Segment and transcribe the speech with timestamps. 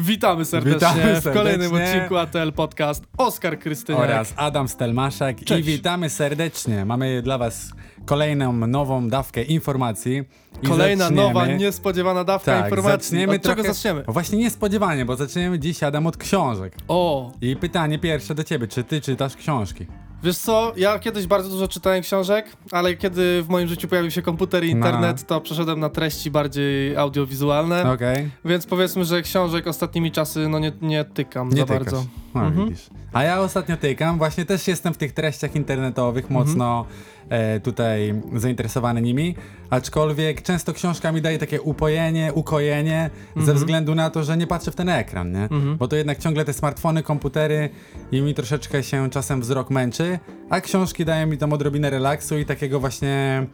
[0.00, 1.94] Witamy serdecznie Witamy w kolejnym serdecznie.
[1.94, 3.04] odcinku ATL Podcast.
[3.18, 4.02] Oskar Krystyniak.
[4.02, 5.60] oraz Adam Stelmaszek Cześć.
[5.68, 6.84] i witamy serdecznie.
[6.84, 7.70] Mamy dla was
[8.06, 10.24] kolejną nową dawkę informacji.
[10.68, 13.10] Kolejna zaczniemy- nowa, niespodziewana dawka tak, informacji.
[13.10, 13.74] Zaczniemy Od czego trochę...
[13.74, 14.04] zaczniemy?
[14.08, 16.72] Właśnie niespodziewanie, bo zaczniemy dziś Adam od książek.
[16.88, 19.86] O, I pytanie pierwsze do ciebie, czy ty czytasz książki?
[20.22, 24.22] Wiesz co, ja kiedyś bardzo dużo czytałem książek, ale kiedy w moim życiu pojawił się
[24.22, 24.76] komputer i No.
[24.76, 28.30] internet, to przeszedłem na treści bardziej audiowizualne, Okej.
[28.44, 31.78] więc powiedzmy, że książek ostatnimi czasy no nie, nie tykam Nie za tykasz.
[31.84, 32.04] bardzo.
[32.34, 32.74] No, Mhm.
[33.12, 36.84] A ja ostatnio tykam, właśnie też jestem w tych treściach internetowych mocno
[37.28, 39.34] e, tutaj zainteresowany nimi,
[39.70, 44.70] aczkolwiek często książka mi daje takie upojenie, ukojenie, ze względu na to, że nie patrzę
[44.70, 45.42] w ten ekran, nie?
[45.42, 45.76] Mhm.
[45.76, 47.70] Bo to jednak ciągle te smartfony, komputery
[48.12, 50.18] i mi troszeczkę się czasem wzrok męczy,
[50.50, 53.46] a książki dają mi tą odrobinę relaksu i takiego właśnie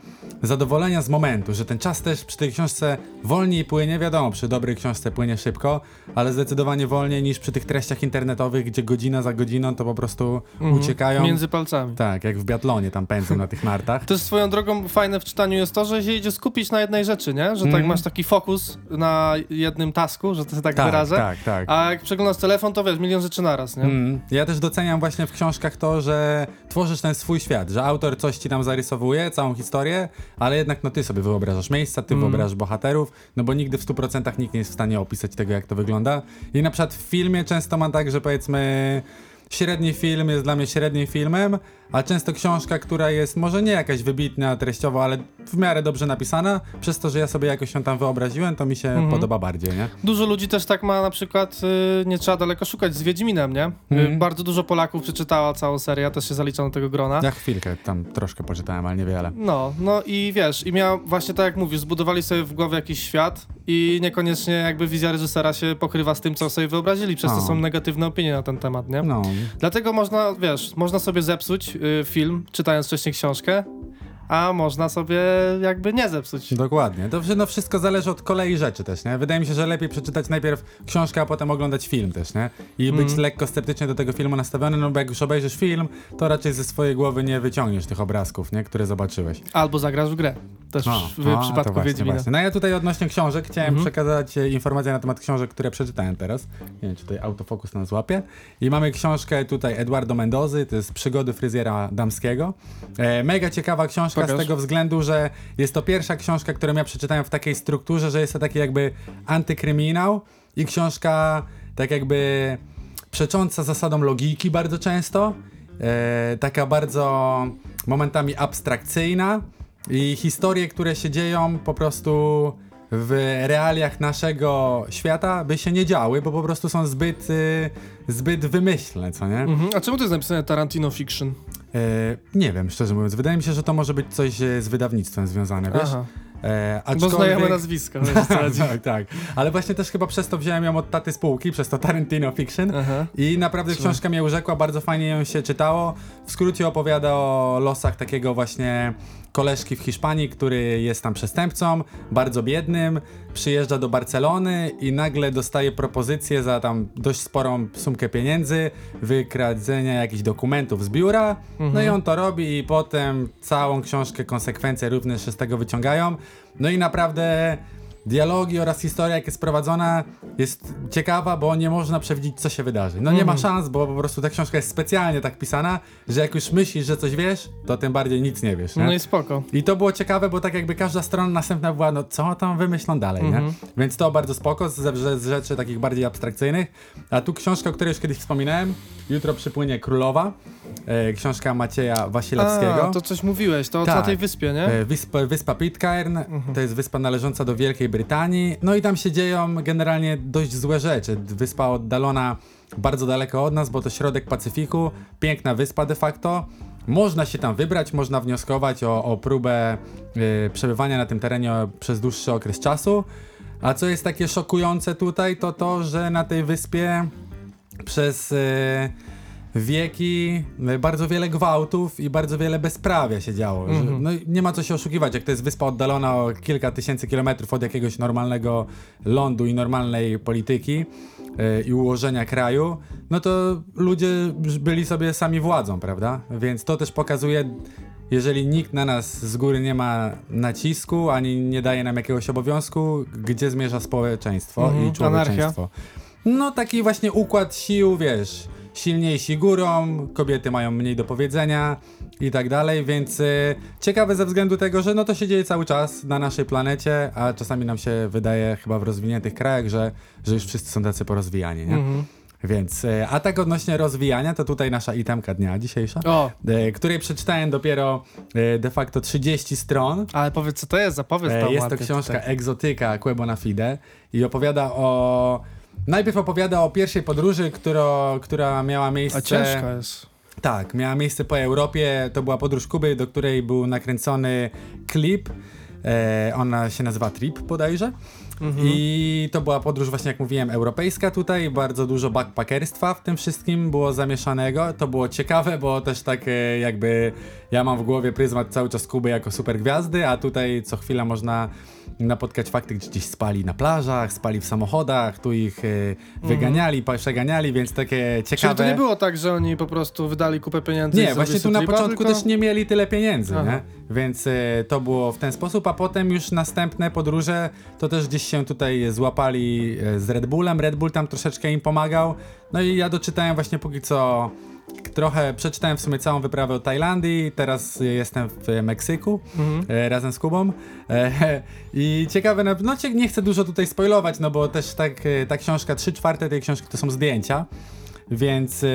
[0.42, 4.76] zadowolenia z momentu, że ten czas też przy tej książce wolniej płynie, wiadomo, przy dobrej
[4.76, 5.80] książce płynie szybko,
[6.14, 10.42] ale zdecydowanie wolniej niż przy tych treściach internetowych, gdzie godzina za godziną to po prostu
[10.60, 10.72] Mhm.
[10.80, 11.22] uciekają.
[11.24, 11.96] Między palcami.
[11.96, 14.04] Tak, jak w biatlonie tam pędzą na tych nartach.
[14.04, 17.34] Też swoją drogą fajne w czytaniu jest to, że się idzie skupić na jednej rzeczy,
[17.34, 17.56] nie?
[17.56, 17.86] Że tak Mhm.
[17.86, 21.16] masz taki fokus na jednym tasku, że to się tak, tak, wyrażę.
[21.16, 21.64] tak, tak.
[21.70, 23.82] A jak przeglądasz telefon, to wiesz, milion rzeczy naraz, nie?
[23.82, 24.20] Mm.
[24.30, 28.36] Ja też doceniam właśnie w książkach to, że tworzysz ten swój świat, że autor coś
[28.38, 32.20] ci tam zarysowuje, całą historię, ale jednak no ty sobie wyobrażasz miejsca, ty Mm.
[32.30, 35.66] wyobrażasz bohaterów, no bo nigdy w 100% nikt nie jest w stanie opisać tego, jak
[35.66, 36.22] to wygląda.
[36.54, 39.02] I na przykład w filmie często mam tak, że powiedzmy
[39.50, 41.58] średni film jest dla mnie średnim filmem,
[41.92, 46.60] a często książka, która jest może nie jakaś wybitna treściowo, ale w miarę dobrze napisana,
[46.80, 49.10] przez to, że ja sobie jakoś ją tam wyobraziłem, to mi się Mhm.
[49.10, 49.88] podoba bardziej, nie?
[50.04, 51.60] Dużo ludzi też tak ma na przykład,
[52.02, 53.64] y, nie trzeba daleko szukać, z Wiedźminem, nie?
[53.66, 54.18] Y, Mhm.
[54.18, 57.20] bardzo dużo Polaków przeczytała całą serię, ja też się zaliczam do tego grona.
[57.22, 59.30] Ja chwilkę tam troszkę poczytałem, ale niewiele.
[59.34, 63.02] No, no i wiesz, i miał właśnie tak jak mówisz, zbudowali sobie w głowie jakiś
[63.02, 67.38] świat i niekoniecznie jakby wizja reżysera się pokrywa z tym, co sobie wyobrazili, przez to
[67.38, 67.40] O.
[67.40, 69.02] są negatywne opinie na ten temat, nie?
[69.02, 69.22] No,
[69.58, 73.64] Dlatego można, wiesz, można sobie zepsuć film, czytając wcześniej książkę,
[74.28, 75.20] a można sobie
[75.60, 76.54] jakby nie zepsuć.
[76.54, 77.08] Dokładnie.
[77.08, 79.18] To no wszystko zależy od kolei rzeczy też, nie?
[79.18, 82.50] Wydaje mi się, że lepiej przeczytać najpierw książkę, a potem oglądać film też, nie?
[82.78, 83.20] I być Mhm.
[83.20, 85.88] lekko sceptycznie do tego filmu nastawiony, no bo jak już obejrzysz film,
[86.18, 88.64] to raczej ze swojej głowy nie wyciągniesz tych obrazków, nie?
[88.64, 89.40] Które zobaczyłeś.
[89.52, 90.34] Albo zagrasz w grę.
[90.72, 92.12] Też O, w, w o, to przypadku właśnie, Wiedźmina.
[92.14, 92.32] właśnie.
[92.32, 93.84] No ja tutaj odnośnie książek chciałem Mhm.
[93.84, 96.46] przekazać e, informacje na temat książek, które przeczytałem teraz.
[96.82, 98.22] Nie wiem, czy tutaj autofokus nas złapie.
[98.60, 102.54] I mamy książkę tutaj Eduardo Mendozy, to jest Przygody fryzjera damskiego.
[102.98, 104.36] E, mega ciekawa książka Pokaż.
[104.36, 108.20] z tego względu, że jest to pierwsza książka, którą ja przeczytałem w takiej strukturze, że
[108.20, 108.92] jest to taki jakby
[109.26, 110.20] antykryminał
[110.56, 111.42] i książka
[111.74, 112.58] tak jakby
[113.10, 115.34] przecząca zasadą logiki bardzo często.
[115.80, 117.46] E, taka bardzo
[117.86, 119.40] momentami abstrakcyjna
[119.90, 122.52] i historie, które się dzieją po prostu
[122.90, 123.10] w
[123.46, 127.70] realiach naszego świata by się nie działy, bo po prostu są zbyt, y,
[128.08, 129.40] zbyt wymyślne, co nie?
[129.40, 129.70] Mhm.
[129.76, 131.34] A czemu to jest napisane Tarantino Fiction?
[131.76, 133.14] E, nie wiem, szczerze mówiąc.
[133.14, 135.82] Wydaje mi się, że to może być coś e, z wydawnictwem związane, wiesz?
[135.84, 136.04] Aha,
[136.42, 137.16] E, bo aczkolwiek...
[137.18, 138.00] znajome nazwiska.
[138.00, 138.58] wiesz, o co chodzi.
[138.58, 139.06] tak, tak.
[139.36, 142.74] Ale właśnie też chyba przez to wziąłem ją od taty spółki, przez to Tarantino Fiction.
[142.76, 143.06] Aha.
[143.18, 143.92] I naprawdę Słuchaj.
[143.92, 145.94] książka mnie urzekła, bardzo fajnie ją się czytało.
[146.26, 148.94] W skrócie opowiada o losach takiego właśnie
[149.36, 153.00] koleżki w Hiszpanii, który jest tam przestępcą, bardzo biednym,
[153.34, 158.70] przyjeżdża do Barcelony i nagle dostaje propozycję za tam dość sporą sumkę pieniędzy,
[159.02, 164.88] wykradzenia jakichś dokumentów z biura, no i on to robi i potem całą książkę konsekwencje
[164.88, 166.16] również się z tego wyciągają.
[166.60, 167.56] No i naprawdę
[168.06, 170.04] dialogi oraz historia, jak jest prowadzona,
[170.38, 173.00] jest ciekawa, bo nie można przewidzieć, co się wydarzy.
[173.00, 176.34] No nie ma szans, bo po prostu ta książka jest specjalnie tak pisana, że jak
[176.34, 178.76] już myślisz, że coś wiesz, to tym bardziej nic nie wiesz.
[178.76, 178.84] Nie?
[178.84, 179.42] No i spoko.
[179.52, 183.00] I to było ciekawe, bo tak jakby każda strona następna była, no co tam wymyślą
[183.00, 183.46] dalej, Mhm.
[183.46, 183.52] nie?
[183.76, 184.74] Więc to bardzo spoko, z,
[185.20, 186.66] z, rzeczy takich bardziej abstrakcyjnych.
[187.10, 188.74] A tu książka, o której już kiedyś wspominałem,
[189.10, 190.32] jutro przypłynie Królowa,
[190.86, 192.88] e, książka Macieja Wasilewskiego.
[192.88, 193.94] A, to coś mówiłeś, to Tak.
[193.96, 194.64] na tej wyspie, nie?
[194.66, 196.18] E, Wyspa, wyspa Pitcairn,
[196.54, 197.95] to jest wyspa należąca do Wielkiej Brytanii.
[198.62, 201.16] No i tam się dzieją generalnie dość złe rzeczy.
[201.16, 202.36] Wyspa oddalona
[202.78, 204.90] bardzo daleko od nas, bo to środek Pacyfiku.
[205.20, 206.46] Piękna wyspa de facto.
[206.86, 212.00] Można się tam wybrać, można wnioskować o, o próbę e, przebywania na tym terenie przez
[212.00, 213.04] dłuższy okres czasu.
[213.62, 217.08] A co jest takie szokujące tutaj, to to, że na tej wyspie
[217.84, 218.90] przez e,
[219.60, 223.68] wieki e, bardzo wiele gwałtów i bardzo wiele bezprawia się działo.
[223.68, 224.02] Że, Mhm.
[224.02, 227.52] no nie ma co się oszukiwać, jak to jest wyspa oddalona o kilka tysięcy kilometrów
[227.52, 228.66] od jakiegoś normalnego
[229.04, 230.84] lądu i normalnej polityki
[231.38, 232.76] e, i ułożenia kraju,
[233.10, 234.08] no to ludzie
[234.60, 236.20] byli sobie sami władzą, prawda?
[236.30, 237.44] Więc to też pokazuje
[238.10, 243.04] jeżeli nikt na nas z góry nie ma nacisku, ani nie daje nam jakiegoś obowiązku,
[243.24, 245.68] gdzie zmierza społeczeństwo Mhm, i człowieczeństwo.
[246.24, 248.48] No taki właśnie układ sił, wiesz,
[248.78, 251.76] silniejsi górą, kobiety mają mniej do powiedzenia
[252.20, 255.64] i tak dalej, więc y, ciekawe ze względu tego, że no to się dzieje cały
[255.64, 259.92] czas na naszej planecie, a czasami nam się wydaje chyba w rozwiniętych krajach, że,
[260.26, 261.74] że już wszyscy są tacy porozwijani, nie?
[261.74, 262.04] Mhm.
[262.44, 266.30] Więc, y, a tak odnośnie rozwijania, to tutaj nasza itemka dnia dzisiejsza, O,
[266.68, 268.04] y, której przeczytałem dopiero
[268.58, 272.14] de facto 30 stron, ale powiedz co to jest, zapowiedz E, tam Jest to książka
[272.14, 272.32] tutaj.
[272.32, 273.78] Egzotyka Quebo Fide
[274.12, 275.40] i opowiada o...
[275.86, 279.18] Najpierw opowiada o pierwszej podróży, która, która miała miejsce...
[279.18, 280.06] A ciężko jest.
[280.40, 282.10] Tak, miała miejsce po Europie.
[282.12, 284.50] To była podróż Kuby, do której był nakręcony
[284.86, 285.28] klip.
[285.84, 287.92] E, ona się nazywa Trip bodajże.
[288.40, 288.66] Mhm.
[288.70, 291.50] I to była podróż właśnie, jak mówiłem, europejska tutaj.
[291.50, 294.72] Bardzo dużo backpackerstwa w tym wszystkim było zamieszanego.
[294.72, 297.12] To było ciekawe, bo też tak e, jakby
[297.50, 301.04] ja mam w głowie pryzmat cały czas Kuby jako super gwiazdy, a tutaj co chwila
[301.04, 301.48] można
[302.00, 305.68] napotkać fakty, gdzie gdzieś spali na plażach, spali w samochodach, tu ich e,
[306.22, 308.54] wyganiali, pa- przeganiali, więc takie ciekawe...
[308.54, 311.50] Czyli to nie było tak, że oni po prostu wydali kupę pieniędzy Nie, właśnie tu
[311.50, 312.14] na tripa, początku tylko...
[312.14, 313.34] też nie mieli tyle pieniędzy?
[313.90, 318.22] Więc e, to było w ten sposób, a potem już następne podróże to też gdzieś
[318.22, 320.60] się tutaj złapali e, z Red Bullem.
[320.60, 322.14] Red Bull tam troszeczkę im pomagał.
[322.52, 324.30] No i ja doczytałem właśnie póki co
[324.94, 329.66] trochę, przeczytałem w sumie całą wyprawę o Tajlandii, teraz jestem w Meksyku Mhm.
[329.68, 330.52] e, razem z Kubą.
[330.90, 331.42] E,
[331.74, 335.26] I ciekawe, na- no cie- nie chcę dużo tutaj spoilować, no bo też tak, e,
[335.26, 337.46] ta książka, trzy czwarte tej książki to są zdjęcia,
[338.10, 338.68] więc e,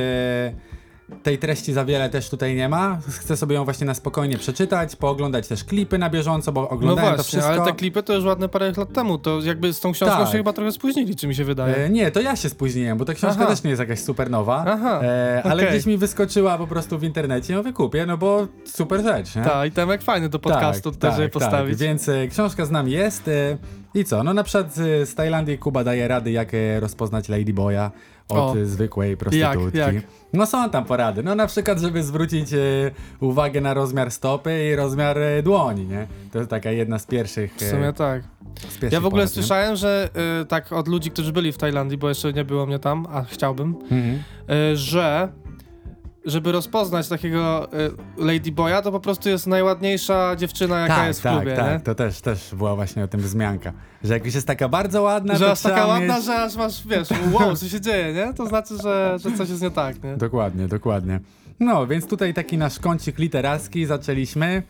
[1.24, 3.00] tej treści za wiele też tutaj nie ma.
[3.10, 7.12] Chcę sobie ją właśnie na spokojnie przeczytać, pooglądać też klipy na bieżąco, bo No oglądałem
[7.12, 7.64] to właśnie, wszystko.
[7.64, 10.28] ale te klipy to już ładne parę lat temu, to jakby z tą książką Tak.
[10.32, 11.76] się chyba trochę spóźnili, czy mi się wydaje.
[11.76, 13.50] E, nie, to ja się spóźniłem, bo ta książka Aha.
[13.52, 15.70] też nie jest jakaś super nowa, Aha, e, ale okej.
[15.76, 19.34] gdzieś mi wyskoczyła po prostu w internecie, no wykupię, no bo super rzecz?
[19.34, 21.78] Tak, i temek fajny do podcastu tutaj, żeby postawić.
[21.80, 23.28] Tak, więc e, książka z nami jest.
[23.28, 23.58] E,
[23.94, 24.24] I co?
[24.24, 27.92] No na przykład z Tajlandii Kuba daje rady, jak e, rozpoznać ladyboya
[28.30, 28.58] od O.
[28.60, 29.78] e, zwykłej prostytutki.
[29.78, 30.04] Jak, jak?
[30.34, 31.24] No są tam porady.
[31.24, 32.58] No na przykład, żeby zwrócić e,
[33.20, 36.08] uwagę na rozmiar stopy i rozmiar dłoni, nie?
[36.32, 37.56] To jest taka jedna z pierwszych.
[37.56, 38.24] W sumie tak.
[38.92, 40.10] Ja w ogóle porad, słyszałem, że
[40.42, 43.24] y, tak od ludzi, którzy byli w Tajlandii, bo jeszcze nie było mnie tam, a
[43.24, 44.20] chciałbym, Mhm.
[44.74, 45.30] y, że
[46.26, 47.70] żeby rozpoznać takiego
[48.18, 51.84] y, ladyboya, to po prostu jest najładniejsza dziewczyna, jaka tak, jest w tak, klubie, tak,
[51.84, 53.74] to też, też była właśnie o tym wzmianka.
[54.04, 56.26] Że jak już jest taka bardzo ładna, Że to aż taka ładna, mieć...
[56.26, 58.34] że aż masz, wiesz, wow, co się dzieje, nie?
[58.34, 60.18] To znaczy, że, że coś jest nie tak, nie?
[60.18, 61.20] Dokładnie, dokładnie.
[61.60, 64.64] No, więc tutaj taki nasz kącik literacki zaczęliśmy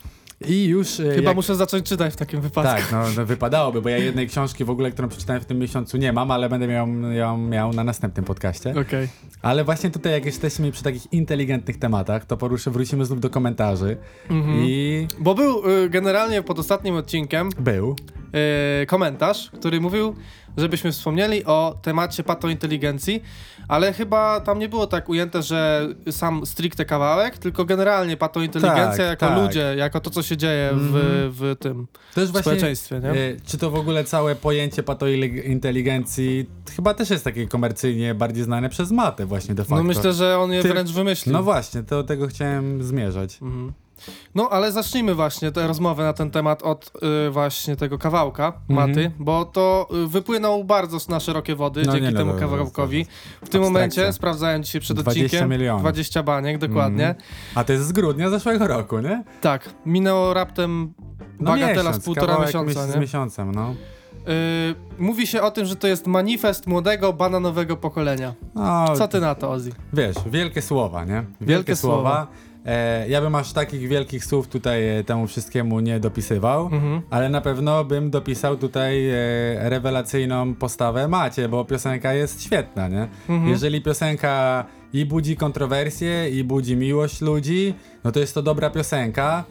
[0.47, 0.99] i już...
[0.99, 1.35] e, Chyba jak...
[1.35, 2.81] muszę zacząć czytać w takim wypadku.
[2.81, 5.97] Tak, no, no wypadałoby, bo ja jednej książki w ogóle, którą przeczytałem w tym miesiącu
[5.97, 8.71] nie mam, ale będę ją, ją miał na następnym podcaście.
[8.81, 9.07] Okej.
[9.41, 13.97] Ale właśnie tutaj, jak jesteśmy przy takich inteligentnych tematach, to poruszę, wrócimy znów do komentarzy.
[14.29, 14.57] Mhm.
[14.65, 17.95] I Bo był y, generalnie pod ostatnim odcinkiem był.
[18.81, 20.15] y, komentarz, który mówił,
[20.57, 23.23] żebyśmy wspomnieli o temacie patointeligencji,
[23.67, 29.07] ale chyba tam nie było tak ujęte, że sam stricte kawałek, tylko generalnie patointeligencja Tak,
[29.07, 29.37] jako tak.
[29.37, 31.31] ludzie, jako to, co się dzieje w, Mhm.
[31.31, 32.39] w tym właśnie...
[32.41, 33.09] społeczeństwie, nie?
[33.09, 33.15] e,
[33.45, 36.45] Czy to w ogóle całe pojęcie patointeligencji
[36.75, 39.75] chyba też jest takie komercyjnie bardziej znane przez matę właśnie de facto.
[39.75, 41.33] No myślę, że on je Ty- wręcz wymyślił.
[41.33, 43.37] No właśnie, to tego chciałem zmierzać.
[43.41, 43.73] Mhm.
[44.35, 46.91] No, ale zacznijmy właśnie tę rozmowę na ten temat od
[47.27, 48.53] y, właśnie tego kawałka.
[48.67, 53.05] Maty, bo to y, wypłynął bardzo na szerokie wody No dzięki nie, no, temu kawałkowi.
[53.05, 53.59] W tym abstrakcja.
[53.61, 55.81] momencie, sprawdzałem dzisiaj przed 20 odcinkiem, milionów.
[55.81, 57.07] 20 baniek, dokładnie.
[57.07, 57.25] Mhm.
[57.55, 59.23] A to jest z grudnia zeszłego roku, nie?
[59.41, 60.93] Tak, minęło raptem
[61.39, 62.93] No bagatela miesiąc, z półtora miesiąca, miesiąc nie?
[62.93, 63.73] Z miesiącem, no.
[64.21, 68.33] Y, mówi się o tym, że to jest manifest młodego, bananowego pokolenia.
[68.55, 69.71] no Co ty na to, Ozzy?
[69.93, 71.13] Wiesz, wielkie słowa, nie?
[71.13, 71.97] Wielkie, Wielkie słowa.
[72.01, 72.27] słowa.
[72.65, 77.01] E, ja bym aż takich wielkich słów tutaj e, temu wszystkiemu nie dopisywał, Mhm.
[77.09, 79.15] ale na pewno bym dopisał tutaj e,
[79.69, 83.07] rewelacyjną postawę Macie, bo piosenka jest świetna, nie?
[83.29, 83.47] Mhm.
[83.49, 89.43] Jeżeli piosenka i budzi kontrowersje, i budzi miłość ludzi, no to jest to dobra piosenka.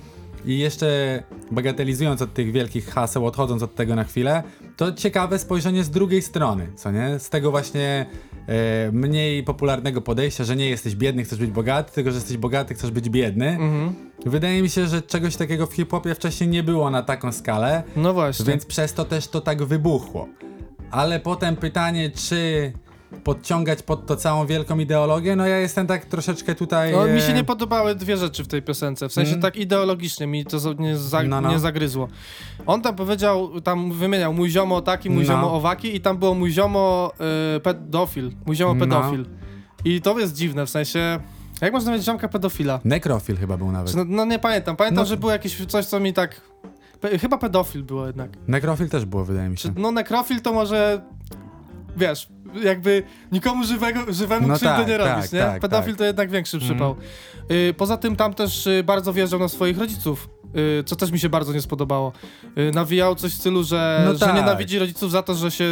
[0.46, 4.42] I jeszcze bagatelizując od tych wielkich haseł, odchodząc od tego na chwilę,
[4.76, 7.18] to ciekawe spojrzenie z drugiej strony, co nie?
[7.18, 8.06] Z tego właśnie
[8.92, 12.90] mniej popularnego podejścia, że nie jesteś biedny, chcesz być bogaty, tylko że jesteś bogaty, chcesz
[12.90, 13.48] być biedny.
[13.48, 13.94] Mhm.
[14.26, 18.12] Wydaje mi się, że czegoś takiego w hip-hopie wcześniej nie było na taką skalę, No
[18.14, 18.44] właśnie.
[18.44, 20.28] więc przez to też to tak wybuchło.
[20.90, 22.72] Ale potem pytanie, czy
[23.24, 26.92] podciągać pod to całą wielką ideologię, no ja jestem tak troszeczkę tutaj...
[26.92, 29.08] No, mi się e, nie podobały dwie rzeczy w tej piosence.
[29.08, 29.42] W sensie Mm.
[29.42, 31.50] tak ideologicznie mi to nie, za, No, no.
[31.50, 32.08] nie zagryzło.
[32.66, 35.24] On tam powiedział, tam wymieniał mój ziomo taki, mój No.
[35.32, 37.12] ziomo owaki i tam było mój ziomo
[37.56, 38.30] y, pedofil.
[38.46, 38.80] Mój ziomo No.
[38.80, 39.26] pedofil.
[39.84, 41.20] I to jest dziwne, w sensie...
[41.60, 42.80] Jak można mieć ziomka pedofila?
[42.84, 43.94] Nekrofil chyba był nawet.
[43.94, 44.76] No, no nie pamiętam.
[44.76, 45.08] Pamiętam, No.
[45.08, 46.40] że było jakieś coś, co mi tak...
[47.00, 48.30] Pe, chyba pedofil było jednak.
[48.48, 49.72] Nekrofil też było, wydaje mi się.
[49.76, 51.02] no nekrofil to może...
[51.96, 52.28] Wiesz,
[52.62, 53.02] jakby
[53.32, 55.40] nikomu żywego, żywemu No krzywdy tak, nie robisz, tak, nie?
[55.40, 55.98] tak, Pedofil tak.
[55.98, 56.96] to jednak większy przypał.
[57.50, 60.28] Y, poza tym tam też y, bardzo wjeżdżał na swoich rodziców.
[60.80, 62.12] y, Co też mi się bardzo nie spodobało.
[62.58, 64.34] Y, Nawijał coś w stylu, że, No że tak.
[64.34, 65.64] nienawidzi rodziców za to, że się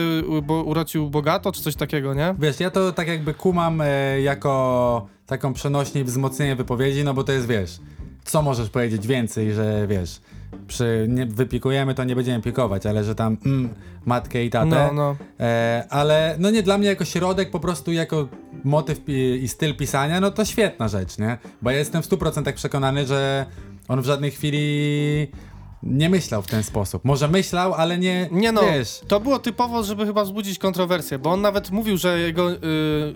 [0.43, 2.35] bo, urodził bogato, czy coś takiego, nie?
[2.39, 7.25] Wiesz, ja to tak jakby kumam e, jako taką przenośnie i wzmocnienie wypowiedzi, no bo
[7.25, 7.79] to jest, wiesz,
[8.25, 10.21] co możesz powiedzieć więcej, że wiesz,
[10.67, 13.69] przy nie, wypikujemy, to nie będziemy pikować, ale że tam mm,
[14.07, 14.67] matkę i tatę.
[14.67, 15.17] No, no.
[15.41, 18.29] E, ale no nie dla mnie jako środek, po prostu jako
[18.65, 21.39] motyw pi- i styl pisania, no to świetna rzecz, nie?
[21.63, 23.47] Bo ja jestem w 100% przekonany, że
[23.89, 25.29] on w żadnej chwili
[25.83, 27.05] nie myślał w ten sposób.
[27.05, 29.01] Może myślał, ale nie, Nie no, wiesz.
[29.09, 32.59] to było typowo, żeby chyba wzbudzić kontrowersję, bo on nawet mówił, że jego y,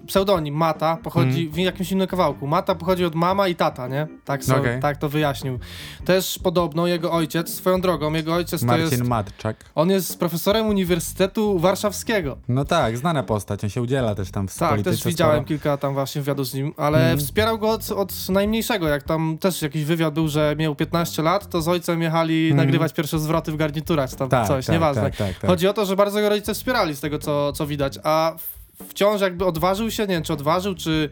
[0.06, 2.46] pseudonim Mata pochodzi w jakimś innym kawałku.
[2.46, 4.06] Mata pochodzi od mama i tata, nie?
[4.24, 4.80] Tak, so, Okej.
[4.80, 5.58] tak to wyjaśnił.
[6.04, 9.02] Też podobno jego ojciec, swoją drogą, jego ojciec to Marcin jest...
[9.04, 9.56] Matczak.
[9.74, 12.36] On jest profesorem Uniwersytetu Warszawskiego.
[12.48, 15.48] No tak, znana postać, on się udziela też tam w Tak, też widziałem sporo.
[15.48, 17.18] kilka tam właśnie wywiadów z nim, ale Mhm.
[17.18, 21.48] wspierał go od, od najmniejszego, jak tam też jakiś wywiad był, że miał 15 lat,
[21.50, 24.28] to z ojcem jechali nagrywać pierwsze zwroty w garniturach, tam.
[24.28, 25.02] Tak, coś, tak, nieważne.
[25.02, 25.50] tak, tak, tak.
[25.50, 28.34] Chodzi o to, że bardzo go rodzice wspierali z tego, co, co widać, a
[28.88, 31.10] wciąż jakby odważył się, nie wiem, czy odważył, czy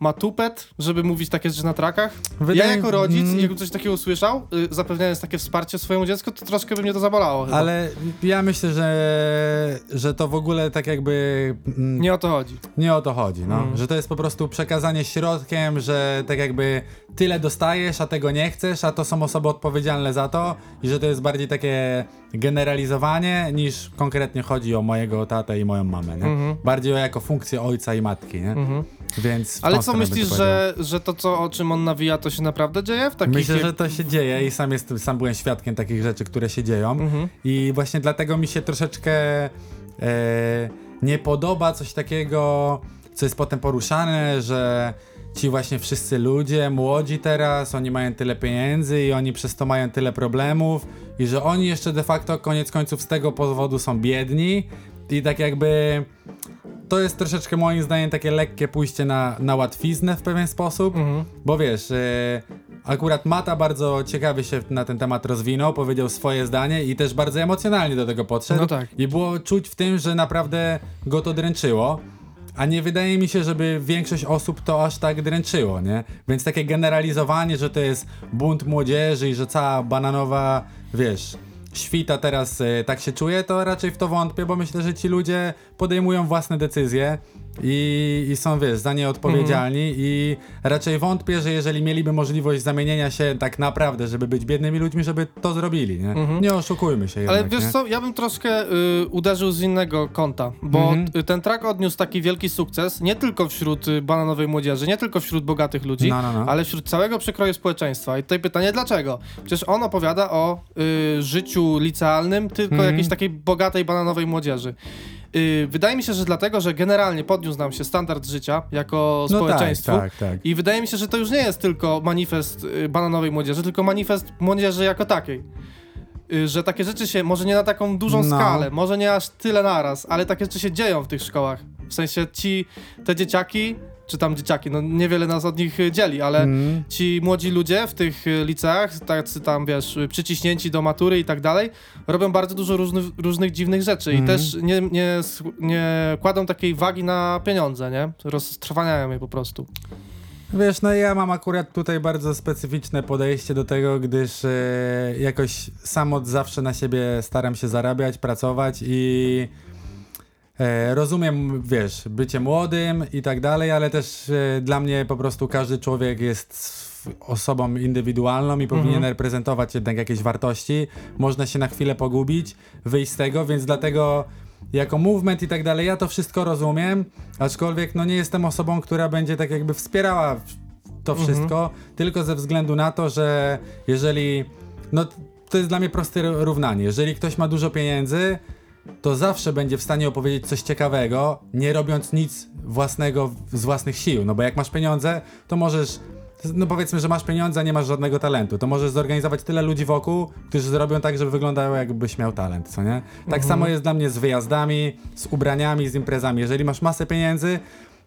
[0.00, 2.12] ma tupet, żeby mówić takie rzeczy na trakach.
[2.40, 3.38] Wydaje- Ja jako rodzic, Mm.
[3.38, 7.00] jakbym coś takiego usłyszał, y, zapewniając takie wsparcie swojemu dziecku, to troszkę by mnie to
[7.00, 7.56] zabolało chyba.
[7.56, 7.88] Ale
[8.22, 12.56] ja myślę, że, że to w ogóle tak jakby mm, Nie o to chodzi.
[12.76, 13.58] nie o to chodzi, no.
[13.62, 13.76] Mm.
[13.76, 16.82] Że to jest po prostu przekazanie środkiem, że tak jakby
[17.16, 21.00] tyle dostajesz, a tego nie chcesz, a to są osoby odpowiedzialne za to i że
[21.00, 26.24] to jest bardziej takie generalizowanie niż konkretnie chodzi o mojego tatę i moją mamę, nie?
[26.26, 26.56] Mhm.
[26.64, 28.50] Bardziej o jako funkcję ojca i matki, nie?
[28.52, 28.84] Mhm.
[29.18, 32.84] Więc Ale co myślisz, że, że to, co, o czym on nawija, to się naprawdę
[32.84, 33.10] dzieje?
[33.10, 36.24] W takich Myślę, że to się dzieje i sam jestem, sam byłem świadkiem takich rzeczy,
[36.24, 36.90] które się dzieją.
[36.90, 37.28] Mhm.
[37.44, 39.12] I właśnie dlatego mi się troszeczkę
[39.44, 39.50] e,
[41.02, 42.80] nie podoba coś takiego,
[43.14, 44.94] co jest potem poruszane, że
[45.36, 49.90] ci właśnie wszyscy ludzie, młodzi teraz, oni mają tyle pieniędzy i oni przez to mają
[49.90, 50.86] tyle problemów
[51.18, 54.68] i że oni jeszcze de facto koniec końców z tego powodu są biedni
[55.10, 56.04] i tak jakby
[56.88, 61.24] to jest troszeczkę moim zdaniem takie lekkie pójście na, na łatwiznę w pewien sposób, Mhm.
[61.44, 62.42] bo wiesz, e,
[62.84, 67.40] akurat Mata bardzo ciekawie się na ten temat rozwinął, powiedział swoje zdanie i też bardzo
[67.40, 68.60] emocjonalnie do tego podszedł.
[68.60, 68.88] No tak.
[68.98, 72.00] I było czuć w tym, że naprawdę go to dręczyło.
[72.56, 76.04] A nie wydaje mi się, żeby większość osób to aż tak dręczyło, nie?
[76.28, 80.64] Więc takie generalizowanie, że to jest bunt młodzieży i że cała bananowa,
[80.94, 81.36] wiesz,
[81.72, 85.08] świta teraz e, tak się czuje, to raczej w to wątpię, bo myślę, że ci
[85.08, 87.18] ludzie podejmują własne decyzje
[87.62, 93.10] i, i są, wiesz, za nie odpowiedzialni i raczej wątpię, że jeżeli mieliby możliwość zamienienia
[93.10, 96.14] się tak naprawdę, żeby być biednymi ludźmi, żeby to zrobili, nie?
[96.40, 97.70] Nie oszukujmy się Ale jednak, wiesz nie?
[97.72, 101.24] co, ja bym troszkę y, uderzył z innego kąta, bo Mhm.
[101.24, 105.44] ten track odniósł taki wielki sukces nie tylko wśród y, bananowej młodzieży, nie tylko wśród
[105.44, 106.44] bogatych ludzi, No, no, no.
[106.48, 108.18] ale wśród całego przekroju społeczeństwa.
[108.18, 109.18] I tutaj pytanie, dlaczego?
[109.44, 110.60] Przecież on opowiada o
[111.18, 112.90] y, życiu licealnym tylko Mhm.
[112.92, 114.74] jakiejś takiej bogatej bananowej młodzieży.
[115.36, 119.36] Y, wydaje mi się, że dlatego, że generalnie podniósł nam się standard życia jako No
[119.38, 119.92] społeczeństwo.
[119.92, 120.46] tak, tak, tak.
[120.46, 123.82] I wydaje mi się, że to już nie jest tylko manifest y, bananowej młodzieży, tylko
[123.82, 125.42] manifest młodzieży jako takiej.
[126.32, 128.36] Y, Że takie rzeczy się, może nie na taką dużą No.
[128.36, 131.60] skalę, może nie aż tyle naraz, ale takie rzeczy się dzieją w tych szkołach.
[131.88, 132.66] W sensie ci,
[133.04, 133.76] te dzieciaki,
[134.08, 136.82] czy tam dzieciaki, no niewiele nas od nich y, dzieli, ale Mm.
[136.88, 141.24] ci młodzi ludzie w tych y, liceach, tacy tam wiesz, y, przyciśnięci do matury i
[141.24, 141.70] tak dalej,
[142.06, 144.38] robią bardzo dużo różnych, różnych dziwnych rzeczy i Mhm.
[144.38, 145.20] też nie, nie,
[145.60, 145.84] nie
[146.20, 148.12] kładą takiej wagi na pieniądze, nie?
[148.24, 149.66] Roztrwaniają je po prostu.
[150.54, 154.48] Wiesz, no ja mam akurat tutaj bardzo specyficzne podejście do tego, gdyż e,
[155.20, 159.48] jakoś sam od zawsze na siebie staram się zarabiać, pracować i
[160.58, 165.48] e, rozumiem, wiesz, bycie młodym i tak dalej, ale też e, dla mnie po prostu
[165.48, 166.78] każdy człowiek jest
[167.20, 169.04] osobą indywidualną i powinien Mhm.
[169.12, 170.86] reprezentować jednak jakieś wartości.
[171.18, 174.24] Można się na chwilę pogubić, wyjść z tego, więc dlatego
[174.72, 177.04] jako movement i tak dalej, ja to wszystko rozumiem,
[177.38, 180.40] aczkolwiek no nie jestem osobą, która będzie tak jakby wspierała
[181.04, 181.28] to Mhm.
[181.28, 184.44] wszystko, tylko ze względu na to, że jeżeli,
[184.92, 185.04] no
[185.50, 188.38] to jest dla mnie proste równanie, jeżeli ktoś ma dużo pieniędzy,
[189.02, 194.24] to zawsze będzie w stanie opowiedzieć coś ciekawego, nie robiąc nic własnego z własnych sił,
[194.24, 196.00] no bo jak masz pieniądze, to możesz
[196.54, 199.84] no powiedzmy, że masz pieniądze, a nie masz żadnego talentu, to możesz zorganizować tyle ludzi
[199.84, 203.02] wokół, którzy zrobią tak, żeby wyglądało jakbyś miał talent, co nie?
[203.30, 206.40] Tak samo jest dla mnie z wyjazdami, z ubraniami, z imprezami.
[206.40, 207.58] Jeżeli masz masę pieniędzy,